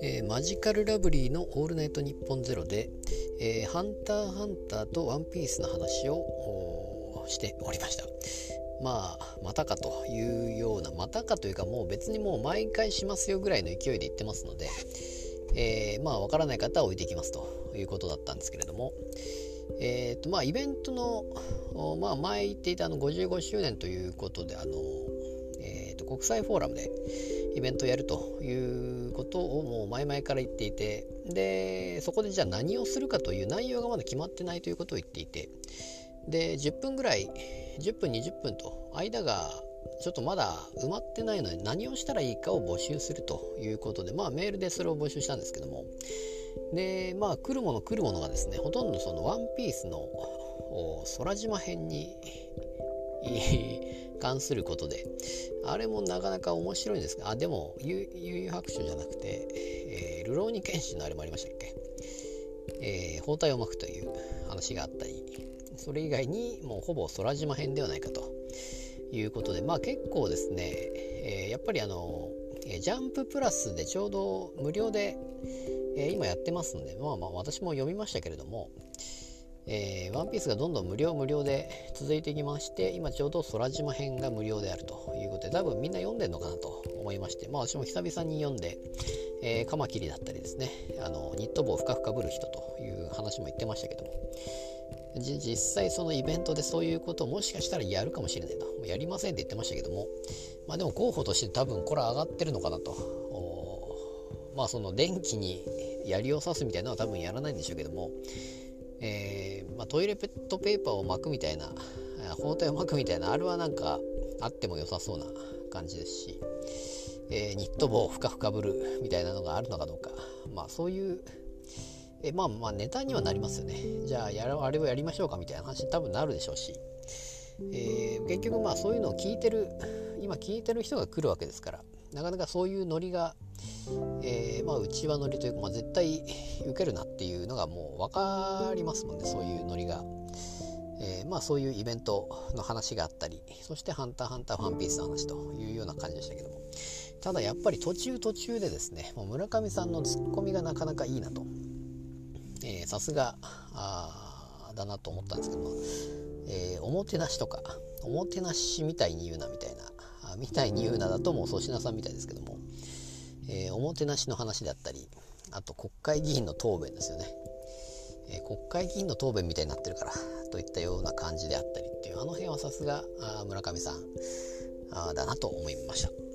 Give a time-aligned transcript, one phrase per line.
[0.00, 2.88] えー、マジカルラブリーの「オールナイトニッポンゼロで、
[3.40, 8.04] えー、ハンターハンターとワンピースの話をしておりました。
[8.80, 14.68] まあ、またかというような、またかというかもう別にもう毎回しますよぐらいの勢いで言ってますので、
[15.56, 18.92] えー、まあ、わからない方は置いていきますということだったんですけれども、
[19.80, 24.72] え、ー、と、まあ、イベントの、まあ、前言っていたあの55周年ということで、あの、
[25.60, 26.90] え、ー、と、国際フォーラムで
[27.56, 35.48] イベントをやるということをもう前々から言っていて、で、そこでじゃあ何をするかという内容がまだ決まってないということを言っていて、
[36.28, 37.28] で、10分ぐらい、
[37.80, 39.50] 10分、20分と、間が
[40.02, 45.84] ちょっとまだ埋まってないので何をしたらいいかを募集するということで、まあメールでそれを募集したんですけども、
[46.72, 50.08] で、まあ来るもの来るものがですね、ほとんどそのワンピースの
[51.18, 52.16] 空島編に
[54.20, 55.06] 関することで、
[55.64, 59.48] あれもなかなか面白いんですが、あ、でも、悠々白書じゃなくて、
[60.22, 61.74] えー、ルローニケンシンのあれもありましたっけ？
[62.80, 64.12] えー、包帯を巻くという
[64.48, 65.24] 話があったり、
[65.76, 68.30] それ以外にもうほぼ空島編ではないかと
[69.10, 72.30] いうことで、まあ結構ですね、えー、やっぱりあの、
[72.80, 75.16] ジャンププラスでちょうど無料で、
[75.98, 78.70] えー、今やってますんで、まあまあ私も読みましたけれども、
[79.66, 88.78] えー、ワンピースがどんどん無料無料で続いていきまして、今ちょうど空島編が無料であるということで、多分みんな読んでるのかなと思いまして、まあ私も久々に読んで、
[89.42, 90.70] えー、カマキリだったりですね、
[91.02, 94.12] あの、ニット帽をふかふかぶる人という話も言ってましたけども、
[95.16, 98.86] 実際そのイベントでそういうことをもしかしたらやるかもしれないと。
[98.86, 100.06] やりませんって言ってましたけども、
[100.66, 102.96] まあでも候補として多分これ上がってるのかなと。
[104.58, 105.64] まあその電気に
[106.04, 108.10] 槍を刺すみたいなのは多分やらないんでしょうけども、
[109.00, 111.72] えー、まあ、トイレットペーパーを巻くみたいな、
[112.42, 114.00] 包帯を巻くみたいな、あれはなんか
[114.40, 115.26] あっても良さそうな
[115.70, 116.40] 感じですし、
[117.30, 120.10] えー、ニット帽をふかふかぶるみたいなのがあるのかどうか、
[120.52, 121.20] まあそういう
[122.24, 123.76] えまあまあネタにはなりますよね。
[124.06, 126.74] じゃあやあれをやりましょうかみたいな話に多分なるでしょうし、
[127.72, 129.68] えー、結局まあそういうのを聞いてる
[130.20, 131.80] 今聞いてる人が来るわけですから
[132.12, 133.36] なかなかそういうノリが、
[134.22, 136.22] えー、まあ内輪ノリというか、まあ、絶対
[136.66, 140.02] 受けるなっていうのがもう分かりますもんねそういうノリが。
[141.00, 146.56] えー、まあそういうイベントの話があったりそして「ハンターハンターファンピース」の話というような感じでしたけども。
[147.20, 151.44] ただやっぱり途中途中でですねもう村上さんのツッコミがなかなかいいなと。
[152.86, 153.36] さすが
[154.74, 155.70] だなと思ったんですけども、
[156.48, 157.62] えー、おもてなしとか
[158.02, 162.58] おもてなしみたいに言うなみたいなみたいに言うなだともう粗品さんみたいですけども、
[163.88, 165.08] もてなしの話だったり
[165.50, 167.24] あと国会議員の答弁ですよね、
[168.28, 170.12] えー、国会議員の答弁みたいになってるから
[170.52, 173.02] といったような感じであったりっていうあの辺はさすが
[173.46, 173.94] 村上さん
[174.92, 176.27] あだなと思いました。